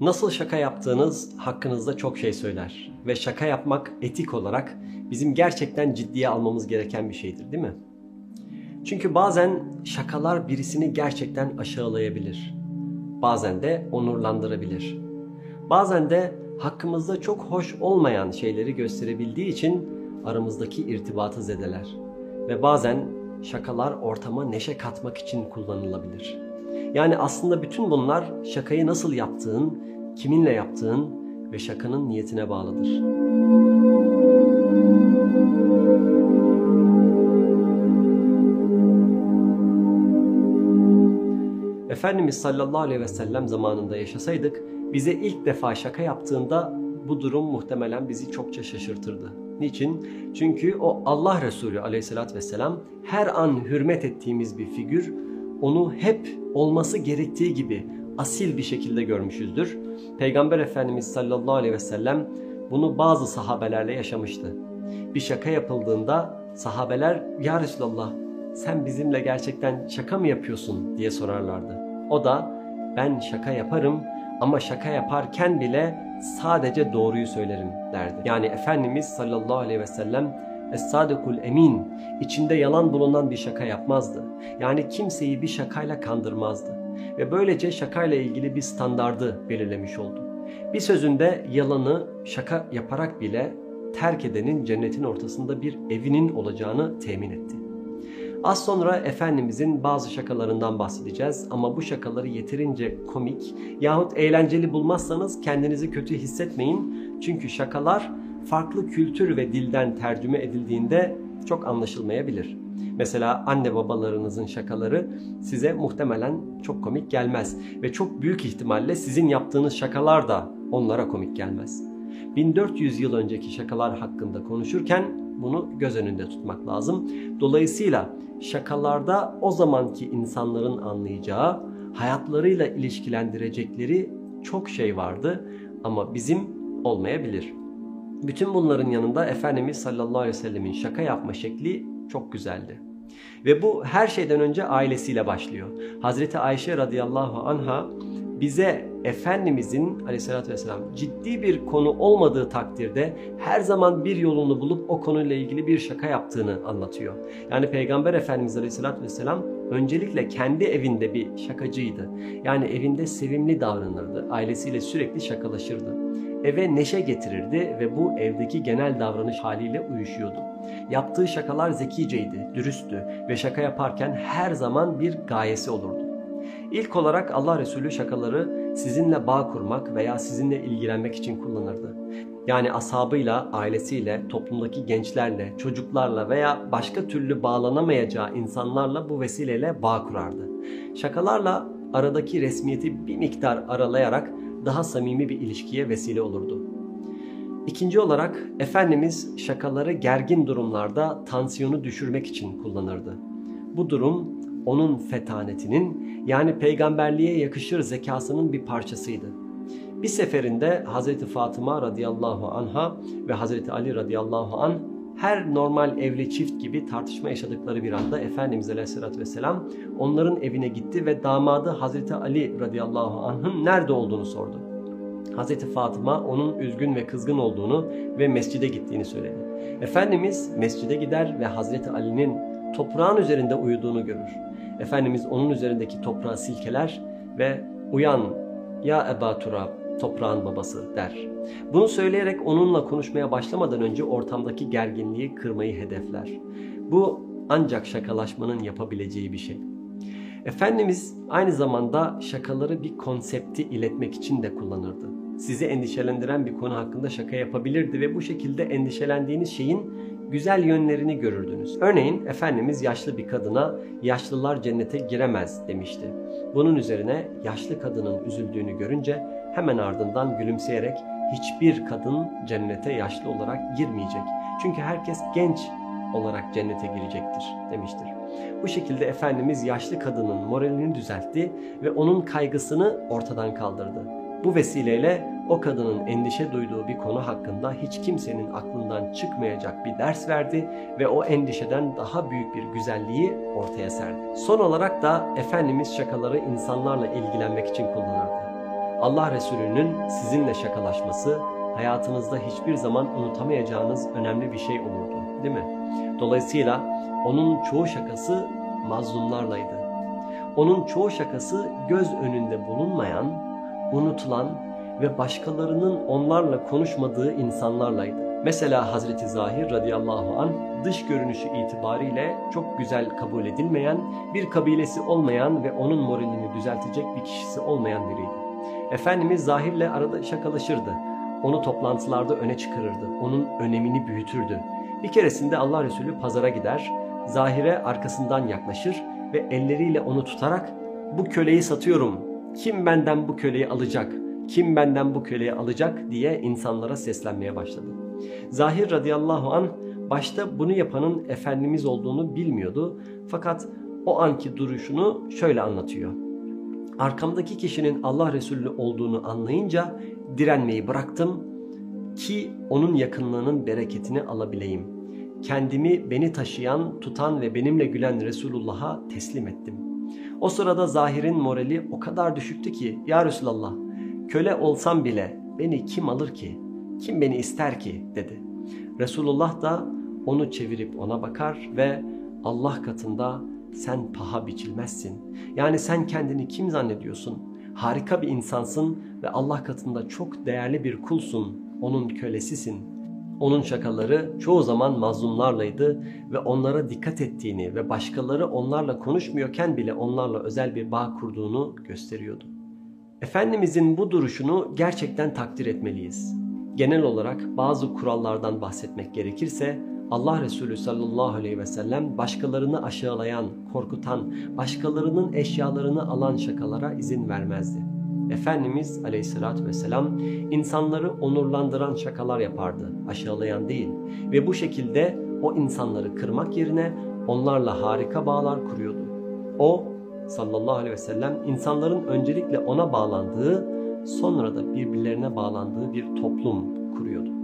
Nasıl 0.00 0.30
şaka 0.30 0.56
yaptığınız 0.56 1.38
hakkınızda 1.38 1.96
çok 1.96 2.18
şey 2.18 2.32
söyler 2.32 2.92
ve 3.06 3.16
şaka 3.16 3.46
yapmak 3.46 3.92
etik 4.02 4.34
olarak 4.34 4.78
bizim 5.10 5.34
gerçekten 5.34 5.94
ciddiye 5.94 6.28
almamız 6.28 6.66
gereken 6.66 7.08
bir 7.08 7.14
şeydir, 7.14 7.52
değil 7.52 7.62
mi? 7.62 7.74
Çünkü 8.84 9.14
bazen 9.14 9.62
şakalar 9.84 10.48
birisini 10.48 10.92
gerçekten 10.92 11.56
aşağılayabilir. 11.56 12.54
Bazen 13.22 13.62
de 13.62 13.88
onurlandırabilir. 13.92 14.98
Bazen 15.70 16.10
de 16.10 16.34
hakkımızda 16.58 17.20
çok 17.20 17.40
hoş 17.40 17.74
olmayan 17.80 18.30
şeyleri 18.30 18.74
gösterebildiği 18.74 19.46
için 19.46 19.88
aramızdaki 20.24 20.82
irtibatı 20.82 21.42
zedeler. 21.42 21.88
Ve 22.48 22.62
bazen 22.62 23.08
şakalar 23.42 23.92
ortama 23.92 24.44
neşe 24.44 24.76
katmak 24.76 25.18
için 25.18 25.44
kullanılabilir. 25.44 26.47
Yani 26.94 27.16
aslında 27.16 27.62
bütün 27.62 27.90
bunlar 27.90 28.24
şakayı 28.44 28.86
nasıl 28.86 29.12
yaptığın, 29.12 29.78
kiminle 30.16 30.52
yaptığın 30.52 31.08
ve 31.52 31.58
şakanın 31.58 32.08
niyetine 32.08 32.48
bağlıdır. 32.48 32.88
Efendimiz 41.90 42.40
sallallahu 42.40 42.80
aleyhi 42.80 43.00
ve 43.00 43.08
sellem 43.08 43.48
zamanında 43.48 43.96
yaşasaydık 43.96 44.62
bize 44.92 45.12
ilk 45.12 45.46
defa 45.46 45.74
şaka 45.74 46.02
yaptığında 46.02 46.78
bu 47.08 47.20
durum 47.20 47.44
muhtemelen 47.44 48.08
bizi 48.08 48.30
çokça 48.30 48.62
şaşırtırdı. 48.62 49.32
Niçin? 49.60 50.06
Çünkü 50.34 50.76
o 50.80 51.02
Allah 51.06 51.42
Resulü 51.42 51.80
aleyhissalatü 51.80 52.34
vesselam 52.34 52.80
her 53.04 53.26
an 53.26 53.64
hürmet 53.64 54.04
ettiğimiz 54.04 54.58
bir 54.58 54.66
figür, 54.66 55.14
onu 55.62 55.92
hep 55.92 56.28
olması 56.54 56.98
gerektiği 56.98 57.54
gibi 57.54 57.86
asil 58.18 58.56
bir 58.56 58.62
şekilde 58.62 59.02
görmüşüzdür. 59.02 59.78
Peygamber 60.18 60.58
Efendimiz 60.58 61.12
sallallahu 61.12 61.54
aleyhi 61.54 61.74
ve 61.74 61.78
sellem 61.78 62.28
bunu 62.70 62.98
bazı 62.98 63.26
sahabelerle 63.26 63.92
yaşamıştı. 63.92 64.56
Bir 65.14 65.20
şaka 65.20 65.50
yapıldığında 65.50 66.40
sahabeler 66.54 67.22
ya 67.40 67.60
Resulallah 67.60 68.12
sen 68.54 68.86
bizimle 68.86 69.20
gerçekten 69.20 69.86
şaka 69.88 70.18
mı 70.18 70.28
yapıyorsun 70.28 70.98
diye 70.98 71.10
sorarlardı. 71.10 71.78
O 72.10 72.24
da 72.24 72.50
ben 72.96 73.18
şaka 73.18 73.50
yaparım 73.50 74.00
ama 74.40 74.60
şaka 74.60 74.88
yaparken 74.88 75.60
bile 75.60 75.98
sadece 76.42 76.92
doğruyu 76.92 77.26
söylerim 77.26 77.68
derdi. 77.92 78.22
Yani 78.24 78.46
Efendimiz 78.46 79.04
sallallahu 79.04 79.58
aleyhi 79.58 79.80
ve 79.80 79.86
sellem 79.86 80.47
Es-Sadikul 80.72 81.38
Emin 81.42 81.82
içinde 82.20 82.54
yalan 82.54 82.92
bulunan 82.92 83.30
bir 83.30 83.36
şaka 83.36 83.64
yapmazdı. 83.64 84.24
Yani 84.60 84.88
kimseyi 84.88 85.42
bir 85.42 85.48
şakayla 85.48 86.00
kandırmazdı. 86.00 86.70
Ve 87.18 87.30
böylece 87.30 87.72
şakayla 87.72 88.16
ilgili 88.16 88.56
bir 88.56 88.60
standardı 88.60 89.40
belirlemiş 89.48 89.98
oldu. 89.98 90.22
Bir 90.72 90.80
sözünde 90.80 91.46
yalanı 91.50 92.06
şaka 92.24 92.66
yaparak 92.72 93.20
bile 93.20 93.54
terk 93.94 94.24
edenin 94.24 94.64
cennetin 94.64 95.04
ortasında 95.04 95.62
bir 95.62 95.78
evinin 95.90 96.28
olacağını 96.34 96.98
temin 96.98 97.30
etti. 97.30 97.56
Az 98.44 98.64
sonra 98.64 98.96
Efendimizin 98.96 99.82
bazı 99.82 100.10
şakalarından 100.10 100.78
bahsedeceğiz 100.78 101.46
ama 101.50 101.76
bu 101.76 101.82
şakaları 101.82 102.28
yeterince 102.28 103.06
komik 103.06 103.54
yahut 103.80 104.18
eğlenceli 104.18 104.72
bulmazsanız 104.72 105.40
kendinizi 105.40 105.90
kötü 105.90 106.18
hissetmeyin. 106.18 106.94
Çünkü 107.20 107.48
şakalar 107.48 108.12
farklı 108.50 108.86
kültür 108.86 109.36
ve 109.36 109.52
dilden 109.52 109.96
tercüme 109.96 110.42
edildiğinde 110.42 111.18
çok 111.46 111.66
anlaşılmayabilir. 111.66 112.58
Mesela 112.96 113.44
anne 113.46 113.74
babalarınızın 113.74 114.46
şakaları 114.46 115.10
size 115.40 115.72
muhtemelen 115.72 116.40
çok 116.62 116.84
komik 116.84 117.10
gelmez 117.10 117.56
ve 117.82 117.92
çok 117.92 118.22
büyük 118.22 118.44
ihtimalle 118.44 118.94
sizin 118.94 119.28
yaptığınız 119.28 119.72
şakalar 119.72 120.28
da 120.28 120.50
onlara 120.72 121.08
komik 121.08 121.36
gelmez. 121.36 121.82
1400 122.36 123.00
yıl 123.00 123.14
önceki 123.14 123.50
şakalar 123.50 123.98
hakkında 123.98 124.44
konuşurken 124.44 125.04
bunu 125.42 125.68
göz 125.78 125.96
önünde 125.96 126.28
tutmak 126.28 126.66
lazım. 126.66 127.10
Dolayısıyla 127.40 128.16
şakalarda 128.40 129.38
o 129.40 129.50
zamanki 129.50 130.06
insanların 130.06 130.78
anlayacağı, 130.78 131.62
hayatlarıyla 131.94 132.66
ilişkilendirecekleri 132.66 134.10
çok 134.42 134.68
şey 134.68 134.96
vardı 134.96 135.50
ama 135.84 136.14
bizim 136.14 136.38
olmayabilir. 136.84 137.58
Bütün 138.22 138.54
bunların 138.54 138.90
yanında 138.90 139.26
Efendimiz 139.26 139.82
sallallahu 139.82 140.18
aleyhi 140.18 140.36
ve 140.36 140.40
sellemin 140.42 140.72
şaka 140.72 141.02
yapma 141.02 141.32
şekli 141.32 141.86
çok 142.08 142.32
güzeldi. 142.32 142.80
Ve 143.44 143.62
bu 143.62 143.84
her 143.84 144.08
şeyden 144.08 144.40
önce 144.40 144.64
ailesiyle 144.64 145.26
başlıyor. 145.26 145.68
Hazreti 146.02 146.38
Ayşe 146.38 146.76
radıyallahu 146.76 147.48
anha 147.48 147.86
bize 148.40 148.88
Efendimizin 149.04 150.00
aleyhissalatü 150.00 150.52
vesselam 150.52 150.80
ciddi 150.94 151.42
bir 151.42 151.66
konu 151.66 151.90
olmadığı 151.90 152.48
takdirde 152.48 153.16
her 153.38 153.60
zaman 153.60 154.04
bir 154.04 154.16
yolunu 154.16 154.60
bulup 154.60 154.90
o 154.90 155.00
konuyla 155.00 155.36
ilgili 155.36 155.66
bir 155.66 155.78
şaka 155.78 156.06
yaptığını 156.06 156.58
anlatıyor. 156.66 157.14
Yani 157.50 157.70
Peygamber 157.70 158.14
Efendimiz 158.14 158.56
aleyhissalatü 158.56 159.02
vesselam 159.02 159.42
öncelikle 159.70 160.28
kendi 160.28 160.64
evinde 160.64 161.14
bir 161.14 161.36
şakacıydı. 161.36 162.10
Yani 162.44 162.64
evinde 162.64 163.06
sevimli 163.06 163.60
davranırdı. 163.60 164.26
Ailesiyle 164.30 164.80
sürekli 164.80 165.20
şakalaşırdı. 165.20 166.08
Eve 166.44 166.74
neşe 166.74 167.00
getirirdi 167.00 167.76
ve 167.80 167.96
bu 167.96 168.18
evdeki 168.18 168.62
genel 168.62 169.00
davranış 169.00 169.38
haliyle 169.38 169.80
uyuşuyordu. 169.80 170.38
Yaptığı 170.90 171.28
şakalar 171.28 171.70
zekiceydi, 171.70 172.48
dürüsttü 172.54 173.04
ve 173.28 173.36
şaka 173.36 173.60
yaparken 173.60 174.12
her 174.12 174.52
zaman 174.52 175.00
bir 175.00 175.18
gayesi 175.26 175.70
olurdu. 175.70 176.08
İlk 176.72 176.96
olarak 176.96 177.30
Allah 177.30 177.58
Resulü 177.58 177.90
şakaları 177.90 178.72
sizinle 178.76 179.26
bağ 179.26 179.48
kurmak 179.48 179.94
veya 179.94 180.18
sizinle 180.18 180.64
ilgilenmek 180.64 181.16
için 181.16 181.40
kullanırdı. 181.40 181.96
Yani 182.46 182.72
ashabıyla, 182.72 183.48
ailesiyle, 183.52 184.28
toplumdaki 184.28 184.86
gençlerle, 184.86 185.52
çocuklarla 185.58 186.28
veya 186.28 186.58
başka 186.72 187.06
türlü 187.06 187.42
bağlanamayacağı 187.42 188.34
insanlarla 188.34 189.08
bu 189.08 189.20
vesileyle 189.20 189.82
bağ 189.82 190.04
kurardı. 190.04 190.48
Şakalarla 190.96 191.66
aradaki 191.92 192.40
resmiyeti 192.40 193.06
bir 193.06 193.16
miktar 193.16 193.64
aralayarak 193.68 194.30
daha 194.64 194.84
samimi 194.84 195.28
bir 195.28 195.40
ilişkiye 195.40 195.88
vesile 195.88 196.22
olurdu. 196.22 196.66
İkinci 197.66 198.00
olarak 198.00 198.42
Efendimiz 198.60 199.38
şakaları 199.38 199.92
gergin 199.92 200.46
durumlarda 200.46 201.24
tansiyonu 201.24 201.84
düşürmek 201.84 202.26
için 202.26 202.62
kullanırdı. 202.62 203.18
Bu 203.76 203.90
durum 203.90 204.28
onun 204.66 204.96
fetanetinin 204.96 206.08
yani 206.26 206.58
peygamberliğe 206.58 207.38
yakışır 207.38 207.80
zekasının 207.80 208.52
bir 208.52 208.64
parçasıydı. 208.64 209.26
Bir 210.02 210.08
seferinde 210.08 210.84
Hazreti 210.86 211.26
Fatıma 211.26 211.82
radıyallahu 211.82 212.48
anha 212.48 212.96
ve 213.28 213.32
Hazreti 213.32 213.72
Ali 213.72 213.94
radıyallahu 213.94 214.56
an 214.56 214.72
her 215.18 215.54
normal 215.54 215.98
evli 215.98 216.30
çift 216.30 216.60
gibi 216.60 216.86
tartışma 216.86 217.28
yaşadıkları 217.28 217.82
bir 217.82 217.92
anda 217.92 218.20
Efendimiz 218.20 218.70
Aleyhisselatü 218.70 219.20
Vesselam 219.20 219.64
onların 219.98 220.42
evine 220.42 220.68
gitti 220.68 221.06
ve 221.06 221.22
damadı 221.22 221.70
Hazreti 221.70 222.14
Ali 222.14 222.60
radıyallahu 222.60 223.20
anh'ın 223.20 223.64
nerede 223.64 223.92
olduğunu 223.92 224.24
sordu. 224.24 224.60
Hazreti 225.36 225.66
Fatıma 225.72 226.20
onun 226.24 226.58
üzgün 226.58 226.94
ve 226.94 227.06
kızgın 227.06 227.38
olduğunu 227.38 227.86
ve 228.18 228.28
mescide 228.28 228.68
gittiğini 228.68 229.04
söyledi. 229.04 229.36
Efendimiz 229.80 230.56
mescide 230.56 230.94
gider 230.94 231.40
ve 231.40 231.46
Hazreti 231.46 231.90
Ali'nin 231.90 232.36
toprağın 232.72 233.16
üzerinde 233.16 233.54
uyuduğunu 233.54 234.04
görür. 234.04 234.30
Efendimiz 234.80 235.26
onun 235.26 235.50
üzerindeki 235.50 236.00
toprağı 236.00 236.36
silkeler 236.36 237.02
ve 237.38 237.60
uyan 237.92 238.20
ya 238.84 239.16
Eba 239.16 239.38
Turab 239.38 239.87
toprağın 239.98 240.44
babası 240.44 240.96
der. 240.96 241.28
Bunu 241.72 241.88
söyleyerek 241.88 242.46
onunla 242.46 242.84
konuşmaya 242.84 243.30
başlamadan 243.30 243.82
önce 243.82 244.04
ortamdaki 244.04 244.70
gerginliği 244.70 245.34
kırmayı 245.34 245.80
hedefler. 245.80 246.30
Bu 246.90 247.20
ancak 247.48 247.86
şakalaşmanın 247.86 248.62
yapabileceği 248.62 249.32
bir 249.32 249.38
şey. 249.38 249.60
Efendimiz 250.44 251.16
aynı 251.28 251.52
zamanda 251.52 252.20
şakaları 252.20 252.82
bir 252.82 252.96
konsepti 252.96 253.62
iletmek 253.62 254.14
için 254.14 254.42
de 254.42 254.54
kullanırdı. 254.54 255.06
Sizi 255.38 255.64
endişelendiren 255.64 256.46
bir 256.46 256.54
konu 256.54 256.74
hakkında 256.74 257.08
şaka 257.08 257.36
yapabilirdi 257.36 258.00
ve 258.00 258.14
bu 258.14 258.22
şekilde 258.22 258.64
endişelendiğiniz 258.64 259.50
şeyin 259.50 259.90
güzel 260.30 260.64
yönlerini 260.64 261.18
görürdünüz. 261.18 261.78
Örneğin 261.80 262.26
Efendimiz 262.26 262.82
yaşlı 262.82 263.18
bir 263.18 263.26
kadına 263.26 263.74
yaşlılar 264.02 264.62
cennete 264.62 264.98
giremez 264.98 265.68
demişti. 265.68 266.06
Bunun 266.54 266.76
üzerine 266.76 267.28
yaşlı 267.44 267.80
kadının 267.80 268.24
üzüldüğünü 268.24 268.78
görünce 268.78 269.22
hemen 269.58 269.78
ardından 269.78 270.38
gülümseyerek 270.38 270.98
hiçbir 271.32 271.86
kadın 271.86 272.28
cennete 272.44 272.92
yaşlı 272.92 273.30
olarak 273.30 273.76
girmeyecek. 273.76 274.22
Çünkü 274.62 274.80
herkes 274.80 275.20
genç 275.34 275.58
olarak 276.14 276.54
cennete 276.54 276.86
girecektir 276.86 277.44
demiştir. 277.70 278.06
Bu 278.62 278.68
şekilde 278.68 279.06
Efendimiz 279.06 279.64
yaşlı 279.64 279.98
kadının 279.98 280.36
moralini 280.36 280.94
düzeltti 280.94 281.52
ve 281.82 281.90
onun 281.90 282.20
kaygısını 282.20 283.00
ortadan 283.10 283.54
kaldırdı. 283.54 284.00
Bu 284.44 284.54
vesileyle 284.54 285.30
o 285.48 285.60
kadının 285.60 286.06
endişe 286.06 286.52
duyduğu 286.52 286.88
bir 286.88 286.98
konu 286.98 287.26
hakkında 287.26 287.72
hiç 287.72 288.00
kimsenin 288.00 288.52
aklından 288.52 289.12
çıkmayacak 289.12 289.84
bir 289.84 289.98
ders 289.98 290.28
verdi 290.28 290.68
ve 290.98 291.08
o 291.08 291.24
endişeden 291.24 291.96
daha 291.96 292.30
büyük 292.30 292.54
bir 292.54 292.62
güzelliği 292.62 293.32
ortaya 293.56 293.90
serdi. 293.90 294.36
Son 294.36 294.58
olarak 294.58 295.02
da 295.02 295.28
Efendimiz 295.36 295.96
şakaları 295.96 296.38
insanlarla 296.38 297.06
ilgilenmek 297.06 297.68
için 297.68 297.86
kullanırdı. 297.94 298.47
Allah 299.00 299.30
Resulü'nün 299.30 300.08
sizinle 300.08 300.54
şakalaşması 300.54 301.38
hayatınızda 301.76 302.36
hiçbir 302.36 302.74
zaman 302.74 303.18
unutamayacağınız 303.18 304.08
önemli 304.14 304.52
bir 304.52 304.58
şey 304.58 304.80
olurdu, 304.80 305.42
değil 305.42 305.54
mi? 305.54 305.66
Dolayısıyla 306.20 306.80
onun 307.26 307.62
çoğu 307.62 307.86
şakası 307.86 308.46
mazlumlarlaydı. 308.88 309.78
Onun 310.56 310.84
çoğu 310.84 311.10
şakası 311.10 311.68
göz 311.88 312.14
önünde 312.14 312.68
bulunmayan, 312.68 313.26
unutulan 313.92 314.48
ve 315.00 315.18
başkalarının 315.18 316.06
onlarla 316.06 316.64
konuşmadığı 316.64 317.32
insanlarlaydı. 317.32 318.28
Mesela 318.44 318.92
Hazreti 318.92 319.28
Zahir 319.28 319.70
radıyallahu 319.70 320.40
an 320.40 320.50
dış 320.84 321.06
görünüşü 321.06 321.48
itibariyle 321.48 322.36
çok 322.54 322.78
güzel 322.78 323.08
kabul 323.08 323.46
edilmeyen, 323.46 323.98
bir 324.34 324.50
kabilesi 324.50 325.00
olmayan 325.00 325.64
ve 325.64 325.72
onun 325.72 325.98
moralini 325.98 326.54
düzeltecek 326.54 327.04
bir 327.16 327.24
kişisi 327.24 327.60
olmayan 327.60 328.10
biriydi. 328.10 328.47
Efendimiz 328.90 329.44
Zahir'le 329.44 329.90
arada 329.90 330.22
şakalaşırdı. 330.22 330.94
Onu 331.42 331.62
toplantılarda 331.62 332.36
öne 332.36 332.56
çıkarırdı. 332.56 333.08
Onun 333.22 333.46
önemini 333.60 334.06
büyütürdü. 334.06 334.60
Bir 335.02 335.08
keresinde 335.08 335.56
Allah 335.56 335.84
Resulü 335.84 336.18
pazara 336.18 336.48
gider, 336.48 336.92
Zahir'e 337.26 337.82
arkasından 337.82 338.48
yaklaşır 338.48 338.96
ve 339.32 339.38
elleriyle 339.50 340.00
onu 340.00 340.24
tutarak 340.24 340.72
bu 341.18 341.24
köleyi 341.24 341.62
satıyorum. 341.62 342.18
Kim 342.56 342.86
benden 342.86 343.28
bu 343.28 343.36
köleyi 343.36 343.68
alacak? 343.68 344.12
Kim 344.48 344.76
benden 344.76 345.14
bu 345.14 345.22
köleyi 345.22 345.52
alacak 345.52 346.10
diye 346.10 346.40
insanlara 346.40 346.96
seslenmeye 346.96 347.56
başladı. 347.56 347.86
Zahir 348.50 348.90
radıyallahu 348.90 349.52
an 349.52 349.66
başta 350.10 350.58
bunu 350.58 350.72
yapanın 350.72 351.24
Efendimiz 351.28 351.86
olduğunu 351.86 352.36
bilmiyordu. 352.36 353.00
Fakat 353.28 353.68
o 354.06 354.20
anki 354.20 354.56
duruşunu 354.56 355.30
şöyle 355.30 355.62
anlatıyor. 355.62 356.27
Arkamdaki 356.98 357.56
kişinin 357.56 358.02
Allah 358.02 358.32
Resulü 358.32 358.68
olduğunu 358.68 359.30
anlayınca 359.30 360.00
direnmeyi 360.36 360.88
bıraktım 360.88 361.44
ki 362.16 362.50
onun 362.70 362.94
yakınlığının 362.94 363.66
bereketini 363.66 364.22
alabileyim. 364.22 364.86
Kendimi 365.42 366.10
beni 366.10 366.32
taşıyan, 366.32 367.00
tutan 367.00 367.40
ve 367.40 367.54
benimle 367.54 367.86
gülen 367.86 368.20
Resulullah'a 368.20 369.08
teslim 369.08 369.48
ettim. 369.48 369.74
O 370.40 370.48
sırada 370.48 370.86
Zahir'in 370.86 371.36
morali 371.36 371.88
o 371.92 372.00
kadar 372.00 372.36
düşüktü 372.36 372.72
ki 372.72 372.98
Ya 373.06 373.24
Resulallah 373.24 373.74
köle 374.28 374.54
olsam 374.54 375.04
bile 375.04 375.40
beni 375.58 375.84
kim 375.84 376.08
alır 376.08 376.34
ki? 376.34 376.58
Kim 377.00 377.20
beni 377.20 377.36
ister 377.36 377.80
ki? 377.80 378.04
dedi. 378.14 378.42
Resulullah 379.00 379.62
da 379.62 379.86
onu 380.26 380.50
çevirip 380.50 381.00
ona 381.00 381.22
bakar 381.22 381.70
ve 381.76 382.02
Allah 382.44 382.82
katında 382.82 383.42
sen 383.74 384.12
paha 384.12 384.46
biçilmezsin. 384.46 385.34
Yani 385.56 385.78
sen 385.78 386.06
kendini 386.06 386.48
kim 386.48 386.70
zannediyorsun? 386.70 387.38
Harika 387.74 388.22
bir 388.22 388.28
insansın 388.28 388.98
ve 389.22 389.28
Allah 389.28 389.64
katında 389.64 390.08
çok 390.08 390.46
değerli 390.46 390.84
bir 390.84 391.02
kulsun. 391.02 391.60
Onun 391.82 392.08
kölesisin. 392.08 392.98
Onun 393.40 393.62
şakaları 393.62 394.38
çoğu 394.38 394.62
zaman 394.62 394.98
mazlumlarlaydı 394.98 396.02
ve 396.32 396.38
onlara 396.38 396.90
dikkat 396.90 397.20
ettiğini 397.20 397.74
ve 397.74 397.88
başkaları 397.88 398.48
onlarla 398.48 398.98
konuşmuyorken 398.98 399.76
bile 399.76 399.94
onlarla 399.94 400.38
özel 400.38 400.74
bir 400.74 400.90
bağ 400.90 401.14
kurduğunu 401.20 401.74
gösteriyordu. 401.88 402.44
Efendimizin 403.22 403.96
bu 403.96 404.10
duruşunu 404.10 404.72
gerçekten 404.74 405.34
takdir 405.34 405.66
etmeliyiz. 405.66 406.36
Genel 406.74 407.02
olarak 407.02 407.56
bazı 407.56 407.94
kurallardan 407.94 408.60
bahsetmek 408.60 409.14
gerekirse 409.14 409.78
Allah 410.10 410.40
Resulü 410.40 410.76
sallallahu 410.76 411.36
aleyhi 411.36 411.58
ve 411.58 411.66
sellem 411.66 412.18
başkalarını 412.18 412.82
aşağılayan, 412.82 413.46
korkutan, 413.72 414.32
başkalarının 414.56 415.32
eşyalarını 415.32 416.08
alan 416.08 416.36
şakalara 416.36 416.92
izin 416.92 417.28
vermezdi. 417.28 417.82
Efendimiz 418.30 419.04
aleyhissalatü 419.04 419.66
vesselam 419.66 420.18
insanları 420.50 421.12
onurlandıran 421.12 421.94
şakalar 421.94 422.40
yapardı, 422.40 422.92
aşağılayan 423.08 423.68
değil. 423.68 423.88
Ve 424.32 424.46
bu 424.46 424.54
şekilde 424.54 425.18
o 425.42 425.54
insanları 425.54 426.14
kırmak 426.14 426.56
yerine 426.56 426.92
onlarla 427.26 427.82
harika 427.82 428.26
bağlar 428.26 428.64
kuruyordu. 428.68 428.98
O 429.58 429.84
sallallahu 430.28 430.76
aleyhi 430.76 430.92
ve 430.92 430.96
sellem 430.96 431.38
insanların 431.46 432.04
öncelikle 432.04 432.58
ona 432.58 432.92
bağlandığı, 432.92 433.78
sonra 434.06 434.54
da 434.54 434.74
birbirlerine 434.74 435.36
bağlandığı 435.36 435.92
bir 435.92 436.04
toplum 436.16 436.94
kuruyordu. 436.96 437.37